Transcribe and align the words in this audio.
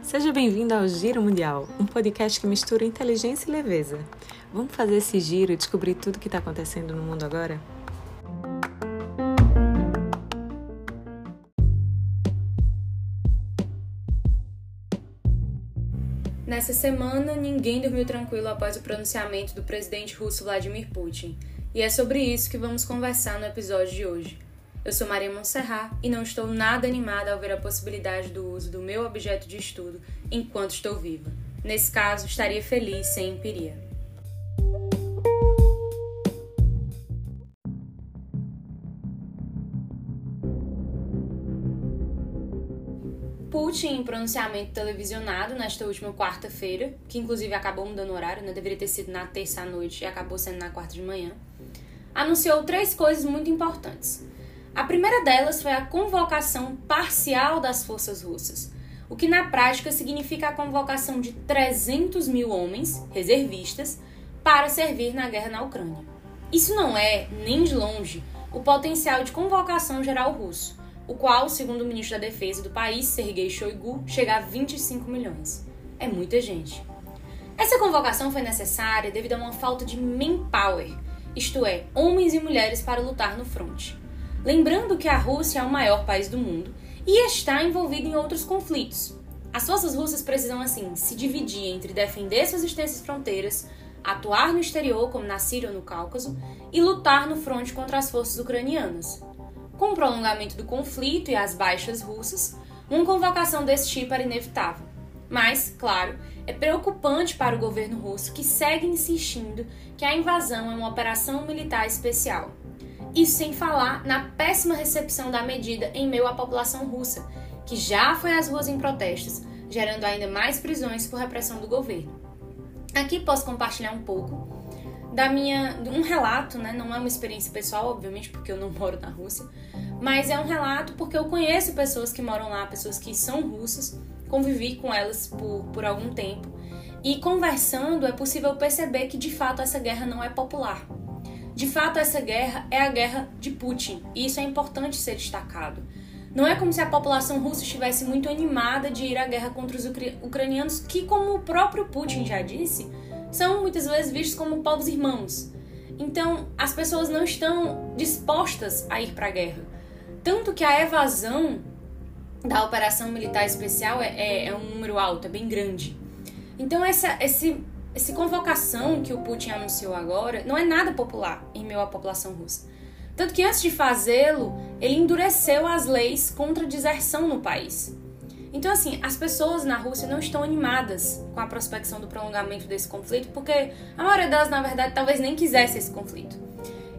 Seja 0.00 0.32
bem-vindo 0.32 0.72
ao 0.72 0.86
Giro 0.86 1.20
Mundial, 1.20 1.68
um 1.80 1.84
podcast 1.84 2.40
que 2.40 2.46
mistura 2.46 2.84
inteligência 2.84 3.48
e 3.48 3.52
leveza. 3.52 3.98
Vamos 4.52 4.72
fazer 4.72 4.98
esse 4.98 5.18
giro 5.18 5.50
e 5.50 5.56
descobrir 5.56 5.96
tudo 5.96 6.16
o 6.16 6.18
que 6.20 6.28
está 6.28 6.38
acontecendo 6.38 6.94
no 6.94 7.02
mundo 7.02 7.24
agora? 7.24 7.60
Nessa 16.46 16.72
semana, 16.72 17.34
ninguém 17.34 17.80
dormiu 17.80 18.06
tranquilo 18.06 18.46
após 18.46 18.76
o 18.76 18.82
pronunciamento 18.82 19.52
do 19.52 19.64
presidente 19.64 20.14
russo 20.14 20.44
Vladimir 20.44 20.90
Putin. 20.90 21.36
E 21.74 21.82
é 21.82 21.90
sobre 21.90 22.20
isso 22.20 22.48
que 22.48 22.56
vamos 22.56 22.84
conversar 22.84 23.40
no 23.40 23.46
episódio 23.46 23.92
de 23.92 24.06
hoje. 24.06 24.43
Eu 24.84 24.92
sou 24.92 25.08
Maria 25.08 25.32
Monserrat 25.32 25.90
e 26.02 26.10
não 26.10 26.22
estou 26.22 26.46
nada 26.46 26.86
animada 26.86 27.32
ao 27.32 27.38
ver 27.38 27.50
a 27.50 27.56
possibilidade 27.56 28.28
do 28.28 28.52
uso 28.52 28.70
do 28.70 28.82
meu 28.82 29.06
objeto 29.06 29.48
de 29.48 29.56
estudo 29.56 29.98
enquanto 30.30 30.72
estou 30.72 30.96
viva. 30.96 31.32
Nesse 31.64 31.90
caso, 31.90 32.26
estaria 32.26 32.62
feliz 32.62 33.06
sem 33.06 33.30
empiria. 33.30 33.82
Putin, 43.50 44.00
em 44.00 44.04
pronunciamento 44.04 44.72
televisionado 44.72 45.54
nesta 45.54 45.86
última 45.86 46.12
quarta-feira, 46.12 46.92
que 47.08 47.18
inclusive 47.18 47.54
acabou 47.54 47.86
mudando 47.86 48.10
o 48.10 48.14
horário, 48.14 48.42
né? 48.42 48.52
deveria 48.52 48.76
ter 48.76 48.88
sido 48.88 49.10
na 49.10 49.24
terça 49.24 49.62
à 49.62 49.64
noite 49.64 50.04
e 50.04 50.06
acabou 50.06 50.36
sendo 50.36 50.58
na 50.58 50.68
quarta 50.68 50.92
de 50.92 51.00
manhã, 51.00 51.32
anunciou 52.14 52.64
três 52.64 52.92
coisas 52.92 53.24
muito 53.24 53.48
importantes. 53.48 54.33
A 54.74 54.82
primeira 54.82 55.22
delas 55.22 55.62
foi 55.62 55.70
a 55.70 55.86
convocação 55.86 56.74
parcial 56.74 57.60
das 57.60 57.84
forças 57.84 58.22
russas, 58.22 58.72
o 59.08 59.14
que 59.14 59.28
na 59.28 59.44
prática 59.44 59.92
significa 59.92 60.48
a 60.48 60.52
convocação 60.52 61.20
de 61.20 61.32
300 61.32 62.26
mil 62.26 62.50
homens, 62.50 63.00
reservistas, 63.12 64.00
para 64.42 64.68
servir 64.68 65.14
na 65.14 65.28
guerra 65.28 65.48
na 65.48 65.62
Ucrânia. 65.62 66.04
Isso 66.52 66.74
não 66.74 66.96
é, 66.96 67.28
nem 67.44 67.62
de 67.62 67.72
longe, 67.72 68.20
o 68.52 68.58
potencial 68.60 69.22
de 69.22 69.30
convocação 69.30 70.02
geral 70.02 70.32
russo, 70.32 70.76
o 71.06 71.14
qual, 71.14 71.48
segundo 71.48 71.82
o 71.82 71.86
ministro 71.86 72.18
da 72.18 72.26
Defesa 72.26 72.60
do 72.60 72.70
país, 72.70 73.06
Sergei 73.06 73.48
Shoigu, 73.48 74.02
chega 74.08 74.38
a 74.38 74.40
25 74.40 75.08
milhões. 75.08 75.64
É 76.00 76.08
muita 76.08 76.40
gente. 76.40 76.84
Essa 77.56 77.78
convocação 77.78 78.32
foi 78.32 78.42
necessária 78.42 79.12
devido 79.12 79.34
a 79.34 79.36
uma 79.36 79.52
falta 79.52 79.84
de 79.84 79.96
manpower, 79.96 80.90
isto 81.36 81.64
é, 81.64 81.84
homens 81.94 82.34
e 82.34 82.40
mulheres 82.40 82.82
para 82.82 83.00
lutar 83.00 83.38
no 83.38 83.44
fronte. 83.44 84.02
Lembrando 84.44 84.98
que 84.98 85.08
a 85.08 85.16
Rússia 85.16 85.60
é 85.60 85.62
o 85.62 85.70
maior 85.70 86.04
país 86.04 86.28
do 86.28 86.36
mundo 86.36 86.74
e 87.06 87.26
está 87.26 87.62
envolvida 87.62 88.06
em 88.06 88.14
outros 88.14 88.44
conflitos. 88.44 89.16
As 89.50 89.66
forças 89.66 89.94
russas 89.94 90.20
precisam, 90.20 90.60
assim, 90.60 90.94
se 90.96 91.16
dividir 91.16 91.74
entre 91.74 91.94
defender 91.94 92.46
suas 92.46 92.62
extensas 92.62 93.00
fronteiras, 93.00 93.70
atuar 94.02 94.52
no 94.52 94.58
exterior, 94.58 95.10
como 95.10 95.24
na 95.24 95.38
Síria 95.38 95.70
ou 95.70 95.74
no 95.74 95.80
Cáucaso, 95.80 96.36
e 96.70 96.82
lutar 96.82 97.26
no 97.26 97.36
fronte 97.36 97.72
contra 97.72 97.96
as 97.96 98.10
forças 98.10 98.38
ucranianas. 98.38 99.22
Com 99.78 99.92
o 99.92 99.94
prolongamento 99.94 100.56
do 100.56 100.64
conflito 100.64 101.30
e 101.30 101.34
as 101.34 101.54
baixas 101.54 102.02
russas, 102.02 102.54
uma 102.90 103.06
convocação 103.06 103.64
desse 103.64 103.88
tipo 103.88 104.12
era 104.12 104.24
inevitável. 104.24 104.86
Mas, 105.30 105.74
claro, 105.78 106.18
é 106.46 106.52
preocupante 106.52 107.34
para 107.34 107.56
o 107.56 107.58
governo 107.58 107.98
russo 107.98 108.32
que 108.34 108.44
segue 108.44 108.86
insistindo 108.86 109.66
que 109.96 110.04
a 110.04 110.14
invasão 110.14 110.70
é 110.70 110.74
uma 110.74 110.88
operação 110.88 111.46
militar 111.46 111.86
especial. 111.86 112.50
Isso 113.14 113.38
sem 113.38 113.52
falar 113.52 114.04
na 114.04 114.30
péssima 114.36 114.74
recepção 114.74 115.30
da 115.30 115.42
medida 115.42 115.90
em 115.94 116.08
meio 116.08 116.26
à 116.26 116.34
população 116.34 116.86
russa, 116.86 117.24
que 117.64 117.76
já 117.76 118.16
foi 118.16 118.36
às 118.36 118.48
ruas 118.48 118.66
em 118.66 118.78
protestos, 118.78 119.42
gerando 119.70 120.04
ainda 120.04 120.26
mais 120.26 120.58
prisões 120.58 121.06
por 121.06 121.18
repressão 121.18 121.58
do 121.58 121.68
governo. 121.68 122.20
Aqui 122.94 123.20
posso 123.20 123.44
compartilhar 123.44 123.92
um 123.92 124.02
pouco 124.02 124.52
da 125.12 125.28
minha 125.28 125.80
um 125.86 126.02
relato, 126.02 126.58
né? 126.58 126.72
Não 126.72 126.92
é 126.92 126.98
uma 126.98 127.06
experiência 127.06 127.52
pessoal, 127.52 127.88
obviamente, 127.88 128.30
porque 128.30 128.50
eu 128.50 128.56
não 128.56 128.70
moro 128.70 128.98
na 129.00 129.08
Rússia, 129.08 129.46
mas 130.00 130.28
é 130.28 130.38
um 130.38 130.46
relato 130.46 130.94
porque 130.94 131.16
eu 131.16 131.26
conheço 131.26 131.72
pessoas 131.72 132.12
que 132.12 132.20
moram 132.20 132.48
lá, 132.48 132.66
pessoas 132.66 132.98
que 132.98 133.14
são 133.14 133.48
russas, 133.48 133.98
convivi 134.28 134.74
com 134.76 134.92
elas 134.92 135.28
por, 135.28 135.64
por 135.72 135.84
algum 135.84 136.12
tempo. 136.12 136.52
E 137.02 137.20
conversando 137.20 138.06
é 138.06 138.12
possível 138.12 138.56
perceber 138.56 139.06
que 139.06 139.16
de 139.16 139.30
fato 139.30 139.62
essa 139.62 139.78
guerra 139.78 140.04
não 140.04 140.22
é 140.22 140.28
popular. 140.28 140.84
De 141.54 141.68
fato, 141.68 141.98
essa 141.98 142.20
guerra 142.20 142.66
é 142.70 142.82
a 142.82 142.88
guerra 142.90 143.28
de 143.38 143.52
Putin, 143.52 144.02
e 144.14 144.26
isso 144.26 144.40
é 144.40 144.42
importante 144.42 144.96
ser 144.96 145.14
destacado. 145.14 145.82
Não 146.34 146.44
é 146.44 146.56
como 146.56 146.72
se 146.72 146.80
a 146.80 146.86
população 146.86 147.38
russa 147.38 147.62
estivesse 147.62 148.04
muito 148.04 148.28
animada 148.28 148.90
de 148.90 149.04
ir 149.04 149.16
à 149.16 149.26
guerra 149.26 149.50
contra 149.50 149.76
os 149.76 149.84
ucranianos, 150.20 150.80
que, 150.80 151.02
como 151.04 151.36
o 151.36 151.38
próprio 151.40 151.84
Putin 151.86 152.26
já 152.26 152.42
disse, 152.42 152.90
são 153.30 153.60
muitas 153.60 153.86
vezes 153.86 154.10
vistos 154.10 154.36
como 154.36 154.62
povos 154.62 154.88
irmãos. 154.88 155.52
Então, 155.96 156.48
as 156.58 156.72
pessoas 156.72 157.08
não 157.08 157.22
estão 157.22 157.94
dispostas 157.96 158.84
a 158.90 159.00
ir 159.00 159.12
para 159.12 159.28
a 159.28 159.30
guerra. 159.30 159.62
Tanto 160.24 160.52
que 160.52 160.64
a 160.64 160.82
evasão 160.82 161.60
da 162.44 162.64
operação 162.64 163.12
militar 163.12 163.46
especial 163.46 164.02
é, 164.02 164.08
é, 164.08 164.46
é 164.46 164.56
um 164.56 164.70
número 164.70 164.98
alto, 164.98 165.28
é 165.28 165.30
bem 165.30 165.48
grande. 165.48 165.96
Então, 166.58 166.84
essa, 166.84 167.16
esse 167.20 167.62
essa 167.94 168.12
convocação 168.12 169.02
que 169.02 169.12
o 169.12 169.18
Putin 169.18 169.50
anunciou 169.50 169.94
agora 169.94 170.42
não 170.44 170.58
é 170.58 170.64
nada 170.64 170.92
popular 170.92 171.44
em 171.54 171.64
meio 171.64 171.80
à 171.80 171.86
população 171.86 172.32
russa. 172.32 172.66
Tanto 173.16 173.32
que 173.32 173.44
antes 173.44 173.62
de 173.62 173.70
fazê-lo, 173.70 174.58
ele 174.80 174.96
endureceu 174.96 175.66
as 175.66 175.86
leis 175.86 176.30
contra 176.30 176.64
a 176.64 176.68
deserção 176.68 177.28
no 177.28 177.40
país. 177.40 177.96
Então, 178.52 178.72
assim, 178.72 178.98
as 179.02 179.16
pessoas 179.16 179.64
na 179.64 179.76
Rússia 179.76 180.08
não 180.08 180.18
estão 180.18 180.42
animadas 180.42 181.24
com 181.32 181.40
a 181.40 181.46
prospecção 181.46 182.00
do 182.00 182.08
prolongamento 182.08 182.66
desse 182.66 182.88
conflito, 182.88 183.28
porque 183.32 183.72
a 183.96 184.02
maioria 184.02 184.28
delas, 184.28 184.48
na 184.48 184.62
verdade, 184.62 184.94
talvez 184.94 185.20
nem 185.20 185.36
quisesse 185.36 185.78
esse 185.78 185.90
conflito. 185.90 186.36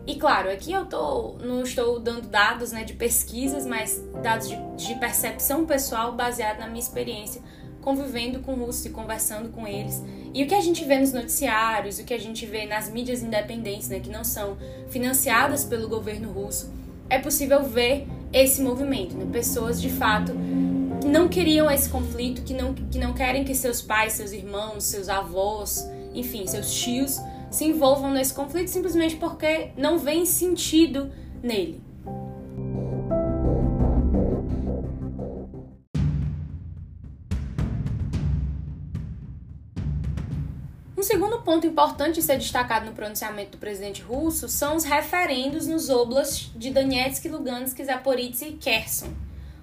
E 0.07 0.15
claro, 0.15 0.51
aqui 0.51 0.71
eu 0.71 0.85
tô, 0.85 1.35
não 1.39 1.63
estou 1.63 1.99
dando 1.99 2.27
dados 2.27 2.71
né, 2.71 2.83
de 2.83 2.93
pesquisas, 2.93 3.65
mas 3.65 4.01
dados 4.21 4.47
de, 4.47 4.57
de 4.75 4.95
percepção 4.95 5.65
pessoal 5.65 6.11
baseado 6.11 6.59
na 6.59 6.67
minha 6.67 6.79
experiência 6.79 7.41
convivendo 7.85 8.39
com 8.39 8.55
russos 8.55 8.83
e 8.87 8.89
conversando 8.89 9.49
com 9.49 9.67
eles. 9.67 10.03
E 10.33 10.43
o 10.43 10.47
que 10.47 10.55
a 10.55 10.59
gente 10.59 10.83
vê 10.83 10.97
nos 10.97 11.13
noticiários, 11.13 11.99
o 11.99 12.03
que 12.03 12.15
a 12.15 12.19
gente 12.19 12.43
vê 12.43 12.65
nas 12.65 12.89
mídias 12.89 13.21
independentes, 13.21 13.87
né, 13.87 13.99
que 13.99 14.09
não 14.09 14.23
são 14.23 14.57
financiadas 14.89 15.63
pelo 15.63 15.87
governo 15.87 16.31
russo, 16.31 16.73
é 17.07 17.19
possível 17.19 17.61
ver 17.63 18.07
esse 18.33 18.59
movimento, 18.59 19.15
né? 19.15 19.27
Pessoas 19.31 19.79
de 19.79 19.89
fato 19.91 20.33
que 20.99 21.07
não 21.07 21.27
queriam 21.27 21.69
esse 21.69 21.87
conflito, 21.87 22.41
que 22.41 22.55
não, 22.55 22.73
que 22.73 22.97
não 22.97 23.13
querem 23.13 23.43
que 23.43 23.53
seus 23.53 23.83
pais, 23.83 24.13
seus 24.13 24.31
irmãos, 24.31 24.83
seus 24.85 25.07
avós, 25.07 25.87
enfim, 26.15 26.47
seus 26.47 26.73
tios 26.73 27.19
se 27.51 27.65
envolvam 27.65 28.11
nesse 28.11 28.33
conflito 28.33 28.69
simplesmente 28.69 29.15
porque 29.17 29.69
não 29.77 29.99
vem 29.99 30.25
sentido 30.25 31.11
nele. 31.43 31.84
Segundo 41.05 41.41
ponto 41.41 41.67
importante 41.67 42.15
de 42.15 42.23
ser 42.23 42.37
destacado 42.37 42.87
no 42.87 42.93
pronunciamento 42.93 43.51
do 43.51 43.57
presidente 43.59 44.01
russo 44.01 44.49
são 44.49 44.75
os 44.75 44.83
referendos 44.83 45.67
nos 45.67 45.87
oblasts 45.87 46.51
de 46.55 46.71
Donetsk, 46.71 47.27
Lugansk, 47.27 47.79
Zaporizhzhia 47.83 48.49
e 48.49 48.53
Kherson, 48.53 49.13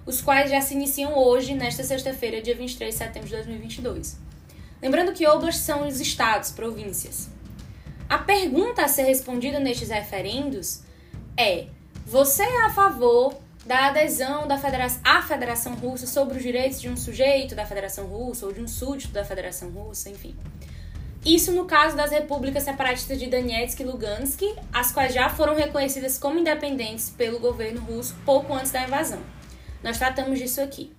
os 0.07 0.23
quais 0.23 0.51
já 0.51 0.61
se 0.61 0.75
iniciam 0.75 1.19
hoje, 1.19 1.55
nesta 1.55 1.83
sexta-feira, 1.83 2.41
dia 2.41 2.55
23 2.55 2.95
de 2.95 2.99
setembro 2.99 3.29
de 3.29 3.35
2022. 3.35 4.19
Lembrando 4.81 5.13
que 5.13 5.27
oblasts 5.27 5.65
são 5.65 5.87
os 5.87 6.01
estados, 6.01 6.53
províncias. 6.53 7.29
A 8.09 8.19
pergunta 8.19 8.85
a 8.85 8.89
ser 8.89 9.03
respondida 9.03 9.59
nestes 9.59 9.89
referendos 9.89 10.83
é: 11.37 11.67
você 12.07 12.45
é 12.45 12.67
a 12.67 12.71
favor 12.71 13.35
da 13.67 13.89
adesão 13.89 14.47
da 14.47 14.61
à 15.05 15.23
Federação 15.23 15.75
Russa 15.75 16.07
sobre 16.07 16.37
os 16.37 16.43
direitos 16.43 16.81
de 16.81 16.89
um 16.89 16.97
sujeito 16.97 17.57
da 17.57 17.67
Federação 17.67 18.07
Russa 18.07 18.47
ou 18.47 18.53
de 18.53 18.61
um 18.61 18.69
súdito 18.69 19.13
da 19.13 19.25
Federação 19.25 19.71
Russa, 19.71 20.09
enfim? 20.09 20.37
Isso 21.25 21.53
no 21.53 21.67
caso 21.67 21.97
das 21.97 22.11
repúblicas 22.11 22.65
separatistas 22.65 23.19
de 23.19 23.29
Donetsk 23.29 23.81
e 23.81 23.85
Lugansk, 23.85 24.43
as 24.73 24.91
quais 24.91 25.15
já 25.15 25.29
foram 25.29 25.55
reconhecidas 25.55 26.19
como 26.19 26.41
independentes 26.41 27.11
pelo 27.11 27.39
governo 27.39 27.81
russo 27.81 28.17
pouco 28.25 28.53
antes 28.53 28.73
da 28.73 28.83
invasão. 28.83 29.21
Nós 29.85 29.99
tratamos 29.99 30.41
disso 30.41 30.61
aqui. 30.61 30.93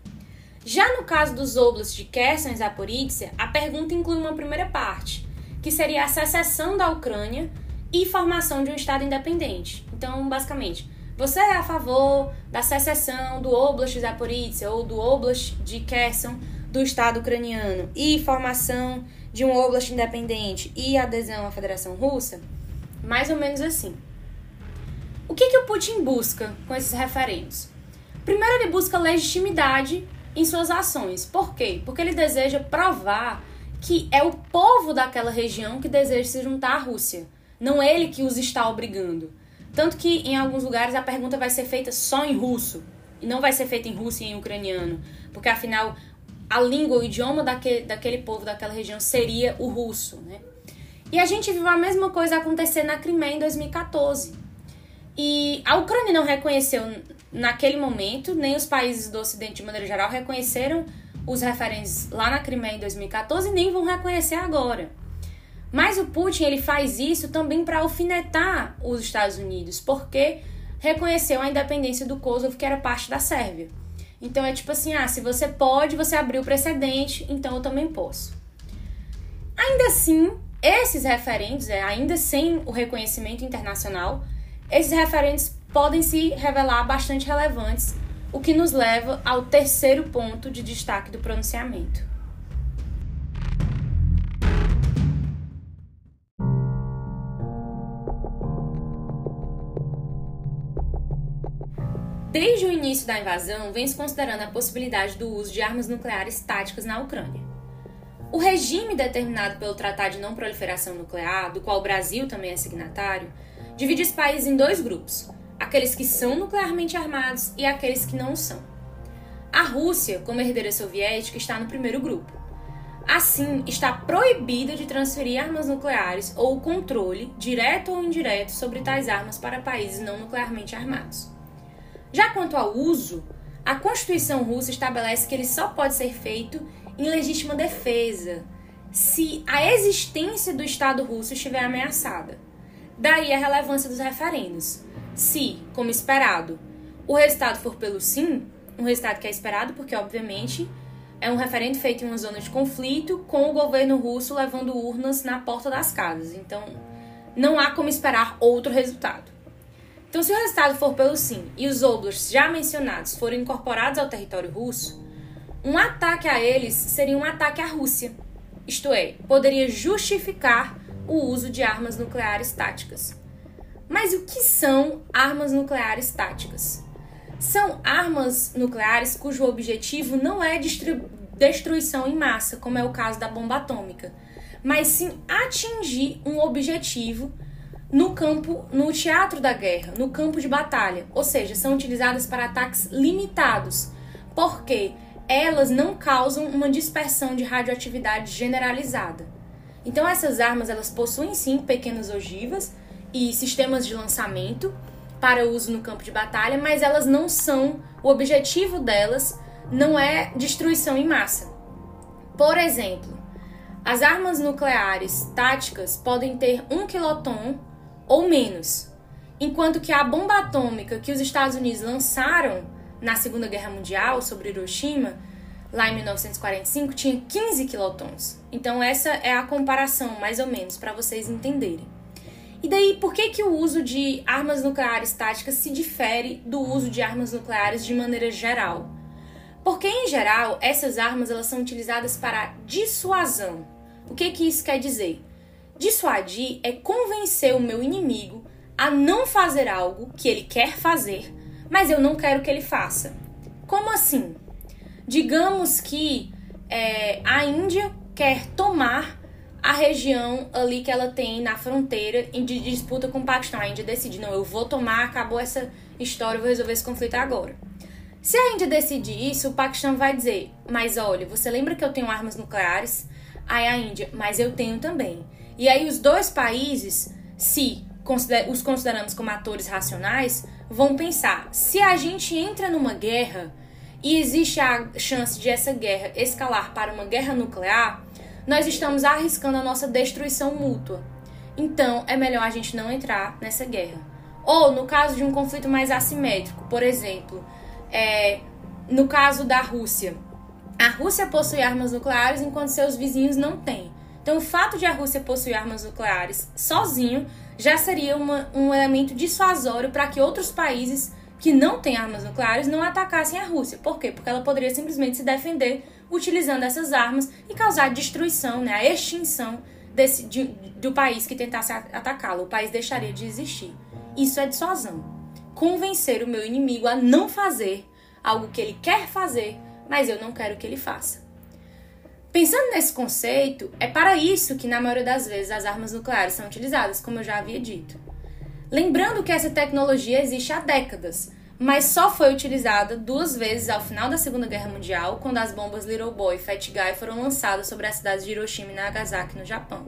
Já 0.65 0.95
no 0.95 1.03
caso 1.03 1.35
dos 1.35 1.57
oblasts 1.57 1.93
de 1.93 2.05
Kherson 2.05 2.49
e 2.49 2.55
Zaporizhia, 2.55 3.33
a 3.37 3.47
pergunta 3.47 3.93
inclui 3.93 4.15
uma 4.15 4.33
primeira 4.33 4.65
parte, 4.65 5.27
que 5.61 5.69
seria 5.69 6.05
a 6.05 6.07
secessão 6.07 6.77
da 6.77 6.89
Ucrânia 6.89 7.51
e 7.91 8.05
formação 8.05 8.63
de 8.63 8.71
um 8.71 8.75
Estado 8.75 9.03
independente. 9.03 9.85
Então, 9.91 10.27
basicamente, 10.29 10.89
você 11.17 11.39
é 11.39 11.57
a 11.57 11.63
favor 11.63 12.33
da 12.49 12.61
secessão 12.61 13.41
do 13.41 13.51
Oblast 13.51 13.93
de 13.93 13.99
Zaporizhia 13.99 14.71
ou 14.71 14.83
do 14.83 14.97
Oblast 14.97 15.53
de 15.65 15.81
Kherson 15.81 16.39
do 16.73 16.81
Estado 16.81 17.19
ucraniano 17.19 17.87
e 17.95 18.19
formação 18.23 19.05
de 19.31 19.45
um 19.45 19.55
oblast 19.55 19.93
independente 19.93 20.73
e 20.75 20.97
adesão 20.97 21.45
à 21.45 21.51
Federação 21.51 21.93
Russa, 21.93 22.41
mais 23.03 23.29
ou 23.29 23.35
menos 23.35 23.61
assim. 23.61 23.95
O 25.29 25.35
que, 25.35 25.51
que 25.51 25.57
o 25.59 25.65
Putin 25.67 26.03
busca 26.03 26.51
com 26.67 26.73
esses 26.73 26.91
referendos? 26.91 27.69
Primeiro, 28.25 28.63
ele 28.63 28.71
busca 28.71 28.97
legitimidade 28.97 30.07
em 30.35 30.43
suas 30.43 30.71
ações. 30.71 31.23
Por 31.23 31.53
quê? 31.53 31.79
Porque 31.85 32.01
ele 32.01 32.15
deseja 32.15 32.59
provar 32.59 33.43
que 33.79 34.09
é 34.11 34.23
o 34.23 34.31
povo 34.31 34.95
daquela 34.95 35.29
região 35.29 35.79
que 35.79 35.87
deseja 35.87 36.27
se 36.27 36.41
juntar 36.41 36.71
à 36.71 36.79
Rússia, 36.79 37.27
não 37.59 37.83
ele 37.83 38.07
que 38.07 38.23
os 38.23 38.35
está 38.35 38.67
obrigando. 38.67 39.31
Tanto 39.75 39.95
que 39.95 40.27
em 40.27 40.35
alguns 40.35 40.63
lugares 40.63 40.95
a 40.95 41.03
pergunta 41.03 41.37
vai 41.37 41.51
ser 41.51 41.65
feita 41.65 41.91
só 41.91 42.25
em 42.25 42.35
russo 42.35 42.83
e 43.21 43.27
não 43.27 43.39
vai 43.39 43.53
ser 43.53 43.67
feita 43.67 43.87
em 43.87 43.93
russo 43.93 44.23
e 44.23 44.27
em 44.27 44.35
ucraniano, 44.35 44.99
porque 45.31 45.49
afinal 45.49 45.95
a 46.49 46.59
língua, 46.61 46.99
o 46.99 47.03
idioma 47.03 47.43
daquele, 47.43 47.85
daquele 47.85 48.19
povo, 48.19 48.45
daquela 48.45 48.73
região 48.73 48.99
seria 48.99 49.55
o 49.59 49.67
russo, 49.69 50.17
né? 50.21 50.39
E 51.11 51.19
a 51.19 51.25
gente 51.25 51.51
viu 51.51 51.67
a 51.67 51.77
mesma 51.77 52.09
coisa 52.09 52.37
acontecer 52.37 52.83
na 52.83 52.97
Crimeia 52.97 53.35
em 53.35 53.39
2014. 53.39 54.33
E 55.15 55.61
a 55.63 55.77
Ucrânia 55.77 56.11
não 56.11 56.23
reconheceu 56.23 56.81
naquele 57.31 57.77
momento, 57.77 58.33
nem 58.33 58.55
os 58.55 58.65
países 58.65 59.09
do 59.09 59.19
Ocidente 59.19 59.55
de 59.55 59.63
maneira 59.63 59.85
geral 59.85 60.09
reconheceram 60.09 60.85
os 61.25 61.41
referentes 61.41 62.09
lá 62.09 62.29
na 62.29 62.39
Crimeia 62.39 62.75
em 62.75 62.79
2014 62.79 63.51
nem 63.51 63.71
vão 63.71 63.85
reconhecer 63.85 64.35
agora. 64.35 64.91
Mas 65.71 65.97
o 65.97 66.05
Putin 66.05 66.43
ele 66.43 66.61
faz 66.61 66.99
isso 66.99 67.29
também 67.29 67.65
para 67.65 67.79
alfinetar 67.79 68.75
os 68.83 69.01
Estados 69.01 69.37
Unidos, 69.37 69.79
porque 69.79 70.41
reconheceu 70.79 71.41
a 71.41 71.49
independência 71.49 72.05
do 72.05 72.17
Kosovo, 72.17 72.57
que 72.57 72.65
era 72.65 72.77
parte 72.77 73.09
da 73.09 73.17
Sérvia. 73.17 73.69
Então 74.23 74.45
é 74.45 74.53
tipo 74.53 74.71
assim, 74.71 74.93
ah, 74.93 75.05
se 75.05 75.19
você 75.19 75.49
pode, 75.49 75.97
você 75.97 76.15
abriu 76.15 76.41
o 76.41 76.45
precedente, 76.45 77.27
então 77.29 77.57
eu 77.57 77.61
também 77.61 77.89
posso. 77.89 78.33
Ainda 79.57 79.87
assim, 79.87 80.31
esses 80.61 81.03
referentes, 81.03 81.67
é, 81.67 81.83
ainda 81.83 82.15
sem 82.15 82.61
o 82.65 82.71
reconhecimento 82.71 83.43
internacional, 83.43 84.23
esses 84.71 84.93
referentes 84.93 85.57
podem 85.73 86.01
se 86.01 86.29
revelar 86.29 86.85
bastante 86.85 87.27
relevantes 87.27 87.95
o 88.31 88.39
que 88.39 88.53
nos 88.53 88.71
leva 88.71 89.21
ao 89.25 89.43
terceiro 89.43 90.03
ponto 90.03 90.49
de 90.49 90.63
destaque 90.63 91.11
do 91.11 91.19
pronunciamento. 91.19 92.12
Desde 102.33 102.65
o 102.65 102.71
início 102.71 103.05
da 103.05 103.19
invasão, 103.19 103.71
vem 103.71 103.85
se 103.85 103.95
considerando 103.95 104.41
a 104.41 104.47
possibilidade 104.47 105.19
do 105.19 105.29
uso 105.29 105.53
de 105.53 105.61
armas 105.61 105.87
nucleares 105.87 106.39
táticas 106.39 106.83
na 106.83 106.99
Ucrânia. 106.99 107.39
O 108.31 108.39
regime 108.39 108.95
determinado 108.95 109.59
pelo 109.59 109.75
Tratado 109.75 110.15
de 110.15 110.19
Não 110.19 110.33
Proliferação 110.33 110.95
Nuclear, 110.95 111.53
do 111.53 111.61
qual 111.61 111.77
o 111.77 111.83
Brasil 111.83 112.27
também 112.27 112.49
é 112.49 112.57
signatário, 112.57 113.31
divide 113.77 114.01
os 114.01 114.11
países 114.11 114.47
em 114.47 114.57
dois 114.57 114.81
grupos: 114.81 115.29
aqueles 115.59 115.93
que 115.93 116.03
são 116.03 116.35
nuclearmente 116.35 116.97
armados 116.97 117.53
e 117.55 117.67
aqueles 117.67 118.03
que 118.03 118.15
não 118.15 118.35
são. 118.35 118.63
A 119.51 119.61
Rússia, 119.61 120.17
como 120.25 120.41
herdeira 120.41 120.71
soviética, 120.71 121.37
está 121.37 121.59
no 121.59 121.67
primeiro 121.67 121.99
grupo. 121.99 122.33
Assim, 123.07 123.63
está 123.67 123.93
proibida 123.93 124.75
de 124.75 124.87
transferir 124.87 125.39
armas 125.39 125.67
nucleares 125.67 126.33
ou 126.35 126.57
o 126.57 126.61
controle, 126.61 127.31
direto 127.37 127.91
ou 127.91 128.03
indireto, 128.03 128.49
sobre 128.49 128.81
tais 128.81 129.07
armas 129.07 129.37
para 129.37 129.61
países 129.61 129.99
não 129.99 130.17
nuclearmente 130.17 130.75
armados. 130.75 131.31
Já 132.13 132.29
quanto 132.29 132.55
ao 132.55 132.77
uso, 132.77 133.23
a 133.65 133.75
Constituição 133.75 134.43
russa 134.43 134.69
estabelece 134.69 135.27
que 135.27 135.33
ele 135.33 135.47
só 135.47 135.69
pode 135.69 135.95
ser 135.95 136.13
feito 136.13 136.61
em 136.95 137.09
legítima 137.09 137.55
defesa, 137.55 138.45
se 138.91 139.43
a 139.47 139.65
existência 139.73 140.53
do 140.53 140.63
Estado 140.63 141.03
russo 141.03 141.33
estiver 141.33 141.63
ameaçada. 141.65 142.37
Daí 142.99 143.33
a 143.33 143.39
relevância 143.39 143.89
dos 143.89 143.97
referendos. 143.97 144.83
Se, 145.15 145.57
como 145.73 145.89
esperado, 145.89 146.59
o 147.07 147.15
resultado 147.15 147.57
for 147.57 147.75
pelo 147.75 147.99
sim, 147.99 148.45
um 148.77 148.83
resultado 148.83 149.19
que 149.19 149.25
é 149.25 149.31
esperado 149.31 149.73
porque, 149.73 149.95
obviamente, 149.95 150.69
é 151.19 151.31
um 151.31 151.35
referendo 151.35 151.79
feito 151.79 152.03
em 152.03 152.07
uma 152.07 152.17
zona 152.17 152.39
de 152.39 152.49
conflito 152.51 153.25
com 153.27 153.49
o 153.49 153.53
governo 153.53 153.97
russo 153.97 154.35
levando 154.35 154.77
urnas 154.77 155.23
na 155.23 155.39
porta 155.39 155.71
das 155.71 155.91
casas. 155.91 156.35
Então, 156.35 156.63
não 157.35 157.59
há 157.59 157.71
como 157.71 157.89
esperar 157.89 158.37
outro 158.39 158.71
resultado. 158.71 159.31
Então, 160.13 160.21
se 160.21 160.31
o 160.31 160.35
resultado 160.35 160.77
for 160.77 160.93
pelo 160.93 161.17
sim 161.17 161.51
e 161.57 161.67
os 161.67 161.81
oblasts 161.81 162.29
já 162.29 162.47
mencionados 162.47 163.17
forem 163.17 163.41
incorporados 163.41 163.97
ao 163.97 164.07
território 164.07 164.51
russo, 164.51 165.03
um 165.63 165.75
ataque 165.75 166.27
a 166.27 166.39
eles 166.39 166.75
seria 166.75 167.17
um 167.17 167.23
ataque 167.23 167.59
à 167.59 167.65
Rússia. 167.65 168.13
Isto 168.67 168.93
é, 168.93 169.15
poderia 169.27 169.67
justificar 169.67 170.79
o 171.07 171.15
uso 171.15 171.49
de 171.49 171.63
armas 171.63 171.97
nucleares 171.97 172.51
táticas. 172.51 173.19
Mas 173.89 174.13
o 174.13 174.21
que 174.21 174.39
são 174.43 175.01
armas 175.11 175.51
nucleares 175.51 176.11
táticas? 176.11 176.83
São 177.39 177.81
armas 177.83 178.53
nucleares 178.55 179.17
cujo 179.17 179.43
objetivo 179.43 180.15
não 180.15 180.43
é 180.43 180.59
destruição 181.39 182.07
em 182.07 182.15
massa, 182.15 182.57
como 182.57 182.77
é 182.77 182.83
o 182.83 182.91
caso 182.91 183.19
da 183.19 183.27
bomba 183.27 183.55
atômica, 183.55 184.13
mas 184.63 184.89
sim 184.89 185.19
atingir 185.27 186.21
um 186.23 186.37
objetivo 186.37 187.33
no 187.93 188.15
campo, 188.15 188.65
no 188.73 188.91
teatro 188.91 189.39
da 189.39 189.53
guerra, 189.53 189.93
no 189.99 190.09
campo 190.09 190.41
de 190.41 190.47
batalha. 190.47 191.05
Ou 191.13 191.23
seja, 191.23 191.53
são 191.53 191.75
utilizadas 191.75 192.25
para 192.25 192.45
ataques 192.45 192.87
limitados, 192.91 193.89
porque 194.33 194.93
elas 195.27 195.69
não 195.69 195.93
causam 195.93 196.47
uma 196.47 196.71
dispersão 196.71 197.35
de 197.35 197.43
radioatividade 197.43 198.31
generalizada. 198.31 199.27
Então 199.85 200.07
essas 200.07 200.39
armas 200.39 200.69
elas 200.69 200.89
possuem 200.89 201.35
sim 201.35 201.59
pequenas 201.59 202.09
ogivas 202.09 202.73
e 203.13 203.31
sistemas 203.31 203.85
de 203.85 203.93
lançamento 203.93 204.73
para 205.21 205.47
uso 205.47 205.71
no 205.71 205.81
campo 205.81 206.03
de 206.03 206.11
batalha, 206.11 206.57
mas 206.57 206.81
elas 206.81 207.05
não 207.05 207.29
são, 207.29 207.79
o 208.01 208.09
objetivo 208.09 208.79
delas 208.79 209.39
não 209.71 209.99
é 209.99 210.33
destruição 210.35 210.97
em 210.97 211.07
massa. 211.07 211.47
Por 212.35 212.57
exemplo, 212.57 213.21
as 213.85 214.01
armas 214.01 214.39
nucleares 214.39 215.31
táticas 215.35 215.95
podem 215.95 216.37
ter 216.37 216.63
um 216.71 216.87
quiloton 216.87 217.59
ou 218.07 218.27
menos, 218.27 218.89
enquanto 219.39 219.79
que 219.79 219.91
a 219.91 220.03
bomba 220.03 220.39
atômica 220.39 220.99
que 220.99 221.11
os 221.11 221.19
Estados 221.19 221.55
Unidos 221.55 221.81
lançaram 221.81 222.63
na 223.01 223.15
Segunda 223.15 223.47
Guerra 223.47 223.69
Mundial 223.69 224.21
sobre 224.21 224.49
Hiroshima, 224.49 225.13
lá 225.71 225.89
em 225.89 225.95
1945, 225.95 226.93
tinha 226.93 227.21
15 227.27 227.65
quilotons. 227.65 228.39
Então 228.51 228.81
essa 228.81 229.09
é 229.09 229.33
a 229.33 229.43
comparação, 229.43 230.19
mais 230.19 230.39
ou 230.39 230.47
menos, 230.47 230.77
para 230.77 230.93
vocês 230.93 231.29
entenderem. 231.29 231.87
E 232.61 232.69
daí, 232.69 232.97
por 233.01 233.13
que, 233.13 233.29
que 233.29 233.43
o 233.43 233.57
uso 233.57 233.83
de 233.83 234.23
armas 234.25 234.63
nucleares 234.63 235.11
táticas 235.11 235.55
se 235.55 235.69
difere 235.69 236.41
do 236.45 236.61
uso 236.61 236.89
de 236.89 237.01
armas 237.01 237.33
nucleares 237.33 237.85
de 237.85 237.93
maneira 237.93 238.31
geral? 238.31 238.89
Porque, 239.65 239.87
em 239.87 240.07
geral, 240.07 240.57
essas 240.61 240.97
armas 240.97 241.29
elas 241.29 241.45
são 241.45 241.59
utilizadas 241.59 242.15
para 242.15 242.53
dissuasão. 242.65 243.67
O 244.09 244.15
que, 244.15 244.31
que 244.31 244.47
isso 244.47 244.63
quer 244.63 244.79
dizer? 244.79 245.21
Dissuadir 245.77 246.59
é 246.63 246.71
convencer 246.71 247.55
o 247.55 247.59
meu 247.59 247.81
inimigo 247.81 248.45
a 248.77 248.89
não 248.89 249.25
fazer 249.25 249.67
algo 249.67 250.11
que 250.15 250.27
ele 250.27 250.43
quer 250.43 250.77
fazer, 250.77 251.33
mas 251.69 251.89
eu 251.89 251.99
não 251.99 252.15
quero 252.15 252.41
que 252.41 252.49
ele 252.49 252.61
faça. 252.61 253.15
Como 253.67 253.91
assim? 253.91 254.35
Digamos 255.07 255.81
que 255.81 256.33
é, 256.69 257.21
a 257.23 257.45
Índia 257.45 257.93
quer 258.15 258.47
tomar 258.47 259.19
a 259.61 259.71
região 259.71 260.49
ali 260.51 260.81
que 260.81 260.91
ela 260.91 261.07
tem 261.07 261.41
na 261.41 261.57
fronteira 261.57 262.23
de 262.23 262.59
disputa 262.59 263.07
com 263.07 263.19
o 263.19 263.23
Paquistão. 263.23 263.59
A 263.59 263.67
Índia 263.67 263.83
decide, 263.83 264.19
não, 264.19 264.33
eu 264.33 264.43
vou 264.43 264.65
tomar, 264.65 265.05
acabou 265.05 265.39
essa 265.39 265.71
história, 265.99 266.39
vou 266.39 266.49
resolver 266.49 266.73
esse 266.73 266.83
conflito 266.83 267.15
agora. 267.15 267.55
Se 268.21 268.37
a 268.37 268.53
Índia 268.53 268.67
decidir 268.67 269.31
isso, 269.31 269.49
o 269.49 269.53
Paquistão 269.53 269.97
vai 269.97 270.15
dizer, 270.15 270.51
mas 270.69 270.97
olha, 270.97 271.25
você 271.25 271.49
lembra 271.49 271.75
que 271.75 271.83
eu 271.83 271.93
tenho 271.93 272.09
armas 272.09 272.35
nucleares? 272.35 273.07
Aí 273.47 273.67
a 273.67 273.77
Índia, 273.77 274.09
mas 274.13 274.39
eu 274.39 274.51
tenho 274.53 274.79
também. 274.79 275.25
E 275.57 275.69
aí 275.69 275.87
os 275.87 275.99
dois 275.99 276.29
países, 276.29 277.13
se 277.37 277.85
os 278.49 278.61
consideramos 278.61 279.13
como 279.13 279.29
atores 279.29 279.67
racionais, 279.67 280.45
vão 280.69 280.95
pensar, 280.95 281.47
se 281.51 281.81
a 281.81 281.95
gente 281.95 282.35
entra 282.35 282.69
numa 282.69 282.93
guerra 282.93 283.53
e 284.01 284.17
existe 284.17 284.59
a 284.59 284.87
chance 284.97 285.39
de 285.39 285.49
essa 285.49 285.71
guerra 285.71 286.11
escalar 286.15 286.73
para 286.73 286.91
uma 286.93 287.05
guerra 287.05 287.33
nuclear, 287.33 288.03
nós 288.45 288.67
estamos 288.67 289.03
arriscando 289.03 289.57
a 289.57 289.63
nossa 289.63 289.87
destruição 289.87 290.53
mútua. 290.53 291.01
Então, 291.55 292.03
é 292.07 292.17
melhor 292.17 292.43
a 292.43 292.49
gente 292.49 292.75
não 292.75 292.91
entrar 292.91 293.37
nessa 293.39 293.63
guerra. 293.63 294.01
Ou, 294.43 294.73
no 294.73 294.85
caso 294.85 295.15
de 295.15 295.23
um 295.23 295.31
conflito 295.31 295.69
mais 295.69 295.89
assimétrico, 295.89 296.65
por 296.65 296.83
exemplo, 296.83 297.45
é, 297.89 298.41
no 298.89 299.07
caso 299.07 299.45
da 299.45 299.61
Rússia. 299.61 300.15
A 300.77 300.89
Rússia 300.89 301.27
possui 301.27 301.61
armas 301.61 301.93
nucleares 301.93 302.41
enquanto 302.41 302.69
seus 302.69 302.97
vizinhos 302.97 303.37
não 303.37 303.57
têm. 303.57 303.92
Então, 304.23 304.37
o 304.37 304.41
fato 304.41 304.77
de 304.77 304.85
a 304.85 304.93
Rússia 304.93 305.19
possuir 305.19 305.53
armas 305.53 305.83
nucleares 305.83 306.49
sozinho 306.55 307.27
já 307.57 307.77
seria 307.77 308.15
uma, 308.15 308.49
um 308.55 308.73
elemento 308.73 309.13
dissuasório 309.13 309.91
para 309.91 310.07
que 310.07 310.19
outros 310.19 310.49
países 310.49 311.11
que 311.39 311.51
não 311.51 311.81
têm 311.81 311.97
armas 311.97 312.23
nucleares 312.23 312.65
não 312.65 312.81
atacassem 312.81 313.37
a 313.37 313.43
Rússia. 313.43 313.77
Por 313.77 313.99
quê? 313.99 314.13
Porque 314.13 314.29
ela 314.29 314.41
poderia 314.41 314.73
simplesmente 314.73 315.17
se 315.17 315.23
defender 315.23 315.85
utilizando 316.09 316.63
essas 316.63 316.93
armas 316.93 317.29
e 317.49 317.53
causar 317.53 317.89
destruição, 317.89 318.61
né, 318.61 318.73
a 318.73 318.85
extinção 318.85 319.61
desse, 319.93 320.23
de, 320.23 320.45
do 320.45 320.93
país 320.93 321.27
que 321.27 321.35
tentasse 321.35 321.73
atacá-lo. 321.73 322.43
O 322.43 322.47
país 322.47 322.71
deixaria 322.71 323.11
de 323.11 323.25
existir. 323.25 323.75
Isso 324.15 324.39
é 324.39 324.47
dissuasão. 324.47 325.03
convencer 325.53 326.23
o 326.23 326.27
meu 326.27 326.45
inimigo 326.45 326.87
a 326.87 326.95
não 326.95 327.27
fazer 327.27 327.85
algo 328.23 328.47
que 328.47 328.61
ele 328.61 328.77
quer 328.81 329.07
fazer, 329.07 329.57
mas 329.89 330.07
eu 330.07 330.19
não 330.21 330.31
quero 330.31 330.55
que 330.55 330.65
ele 330.65 330.77
faça. 330.77 331.22
Pensando 332.33 332.71
nesse 332.71 332.91
conceito, 332.93 333.69
é 333.79 333.85
para 333.85 334.17
isso 334.17 334.55
que, 334.55 334.67
na 334.67 334.81
maioria 334.81 335.03
das 335.03 335.27
vezes, 335.27 335.51
as 335.51 335.65
armas 335.65 335.91
nucleares 335.91 336.33
são 336.33 336.47
utilizadas, 336.47 336.99
como 336.99 337.19
eu 337.19 337.23
já 337.23 337.37
havia 337.37 337.59
dito. 337.59 337.95
Lembrando 338.71 339.21
que 339.21 339.31
essa 339.31 339.51
tecnologia 339.51 340.19
existe 340.19 340.51
há 340.51 340.59
décadas, 340.59 341.31
mas 341.59 341.85
só 341.85 342.09
foi 342.09 342.33
utilizada 342.33 342.97
duas 342.97 343.37
vezes 343.37 343.69
ao 343.69 343.79
final 343.79 344.09
da 344.09 344.17
Segunda 344.17 344.47
Guerra 344.47 344.67
Mundial, 344.67 345.19
quando 345.21 345.37
as 345.37 345.51
bombas 345.51 345.85
Little 345.85 346.09
Boy 346.09 346.37
e 346.37 346.39
Fat 346.39 346.71
Guy 346.71 346.95
foram 346.95 347.21
lançadas 347.21 347.67
sobre 347.67 347.85
as 347.85 347.97
cidades 347.97 348.25
de 348.25 348.31
Hiroshima 348.31 348.71
e 348.71 348.75
Nagasaki, 348.75 349.37
no 349.37 349.45
Japão. 349.45 349.85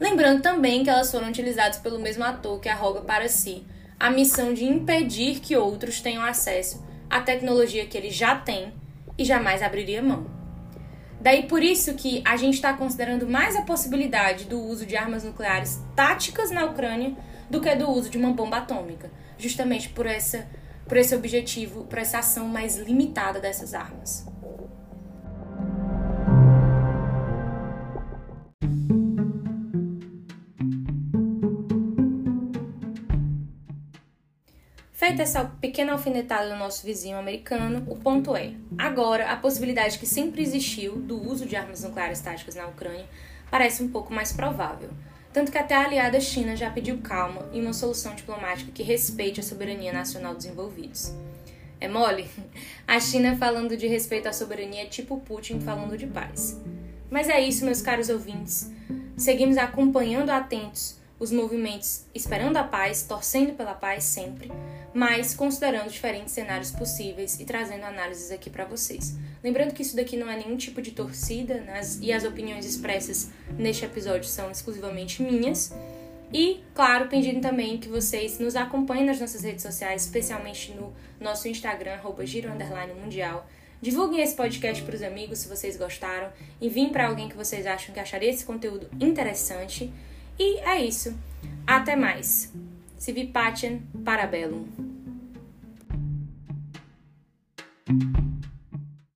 Lembrando 0.00 0.40
também 0.40 0.82
que 0.82 0.88
elas 0.88 1.10
foram 1.10 1.28
utilizadas 1.28 1.76
pelo 1.76 1.98
mesmo 1.98 2.24
ator 2.24 2.58
que 2.58 2.70
arroga 2.70 3.02
para 3.02 3.28
si 3.28 3.66
a 4.00 4.08
missão 4.08 4.54
de 4.54 4.64
impedir 4.64 5.40
que 5.40 5.54
outros 5.54 6.00
tenham 6.00 6.24
acesso 6.24 6.82
à 7.10 7.20
tecnologia 7.20 7.84
que 7.84 7.98
ele 7.98 8.10
já 8.10 8.34
tem 8.34 8.72
e 9.18 9.26
jamais 9.26 9.62
abriria 9.62 10.00
mão. 10.02 10.35
Daí 11.20 11.44
por 11.44 11.62
isso 11.62 11.94
que 11.94 12.22
a 12.24 12.36
gente 12.36 12.54
está 12.54 12.72
considerando 12.74 13.26
mais 13.26 13.56
a 13.56 13.62
possibilidade 13.62 14.44
do 14.44 14.60
uso 14.60 14.84
de 14.86 14.96
armas 14.96 15.24
nucleares 15.24 15.80
táticas 15.94 16.50
na 16.50 16.64
Ucrânia 16.64 17.16
do 17.48 17.60
que 17.60 17.74
do 17.74 17.90
uso 17.90 18.10
de 18.10 18.18
uma 18.18 18.32
bomba 18.32 18.58
atômica, 18.58 19.10
justamente 19.38 19.88
por 19.88 20.06
essa 20.06 20.46
por 20.86 20.96
esse 20.96 21.16
objetivo, 21.16 21.84
por 21.84 21.98
essa 21.98 22.20
ação 22.20 22.46
mais 22.46 22.76
limitada 22.76 23.40
dessas 23.40 23.74
armas. 23.74 24.24
Feita 35.06 35.22
essa 35.22 35.44
pequena 35.44 35.92
alfinetada 35.92 36.48
do 36.48 36.56
nosso 36.56 36.84
vizinho 36.84 37.16
americano, 37.16 37.84
o 37.86 37.94
ponto 37.94 38.34
é: 38.34 38.54
agora 38.76 39.30
a 39.30 39.36
possibilidade 39.36 40.00
que 40.00 40.04
sempre 40.04 40.42
existiu 40.42 40.96
do 40.96 41.16
uso 41.30 41.46
de 41.46 41.54
armas 41.54 41.84
nucleares 41.84 42.20
táticas 42.20 42.56
na 42.56 42.66
Ucrânia 42.66 43.06
parece 43.48 43.84
um 43.84 43.88
pouco 43.88 44.12
mais 44.12 44.32
provável. 44.32 44.90
Tanto 45.32 45.52
que 45.52 45.58
até 45.58 45.76
a 45.76 45.84
aliada 45.84 46.18
China 46.18 46.56
já 46.56 46.68
pediu 46.72 46.98
calma 46.98 47.48
e 47.52 47.60
uma 47.60 47.72
solução 47.72 48.16
diplomática 48.16 48.72
que 48.72 48.82
respeite 48.82 49.38
a 49.38 49.44
soberania 49.44 49.92
nacional 49.92 50.34
dos 50.34 50.44
envolvidos. 50.44 51.14
É 51.80 51.86
mole? 51.86 52.28
A 52.84 52.98
China 52.98 53.36
falando 53.36 53.76
de 53.76 53.86
respeito 53.86 54.26
à 54.26 54.32
soberania 54.32 54.82
é 54.82 54.86
tipo 54.86 55.20
Putin 55.20 55.60
falando 55.60 55.96
de 55.96 56.08
paz. 56.08 56.60
Mas 57.08 57.28
é 57.28 57.40
isso, 57.40 57.64
meus 57.64 57.80
caros 57.80 58.08
ouvintes. 58.08 58.72
Seguimos 59.16 59.56
acompanhando 59.56 60.30
atentos 60.30 60.98
os 61.18 61.30
movimentos 61.30 62.04
esperando 62.14 62.56
a 62.56 62.64
paz, 62.64 63.02
torcendo 63.02 63.54
pela 63.54 63.74
paz 63.74 64.04
sempre, 64.04 64.50
mas 64.92 65.34
considerando 65.34 65.90
diferentes 65.90 66.32
cenários 66.32 66.70
possíveis 66.70 67.40
e 67.40 67.44
trazendo 67.44 67.84
análises 67.84 68.30
aqui 68.30 68.50
para 68.50 68.64
vocês. 68.64 69.14
Lembrando 69.42 69.72
que 69.72 69.82
isso 69.82 69.96
daqui 69.96 70.16
não 70.16 70.30
é 70.30 70.36
nenhum 70.36 70.56
tipo 70.56 70.82
de 70.82 70.90
torcida 70.90 71.54
né? 71.60 71.80
e 72.00 72.12
as 72.12 72.24
opiniões 72.24 72.66
expressas 72.66 73.30
neste 73.58 73.84
episódio 73.84 74.24
são 74.24 74.50
exclusivamente 74.50 75.22
minhas. 75.22 75.72
E, 76.32 76.60
claro, 76.74 77.08
pedindo 77.08 77.40
também 77.40 77.78
que 77.78 77.88
vocês 77.88 78.38
nos 78.38 78.56
acompanhem 78.56 79.06
nas 79.06 79.20
nossas 79.20 79.42
redes 79.42 79.62
sociais, 79.62 80.02
especialmente 80.04 80.72
no 80.72 80.92
nosso 81.20 81.48
Instagram, 81.48 81.94
arroba 81.94 82.24
Mundial. 83.00 83.46
Divulguem 83.80 84.22
esse 84.22 84.34
podcast 84.34 84.82
para 84.82 84.96
os 84.96 85.02
amigos 85.02 85.38
se 85.38 85.48
vocês 85.48 85.76
gostaram. 85.76 86.32
Enviem 86.60 86.88
para 86.88 87.06
alguém 87.06 87.28
que 87.28 87.36
vocês 87.36 87.66
acham 87.66 87.94
que 87.94 88.00
acharia 88.00 88.30
esse 88.30 88.44
conteúdo 88.44 88.88
interessante. 89.00 89.92
E 90.38 90.58
é 90.60 90.84
isso. 90.84 91.16
Até 91.66 91.96
mais. 91.96 92.52
Se 92.98 93.12
vi 93.12 93.26
Pacem, 93.26 93.82
parabellum. 94.04 94.66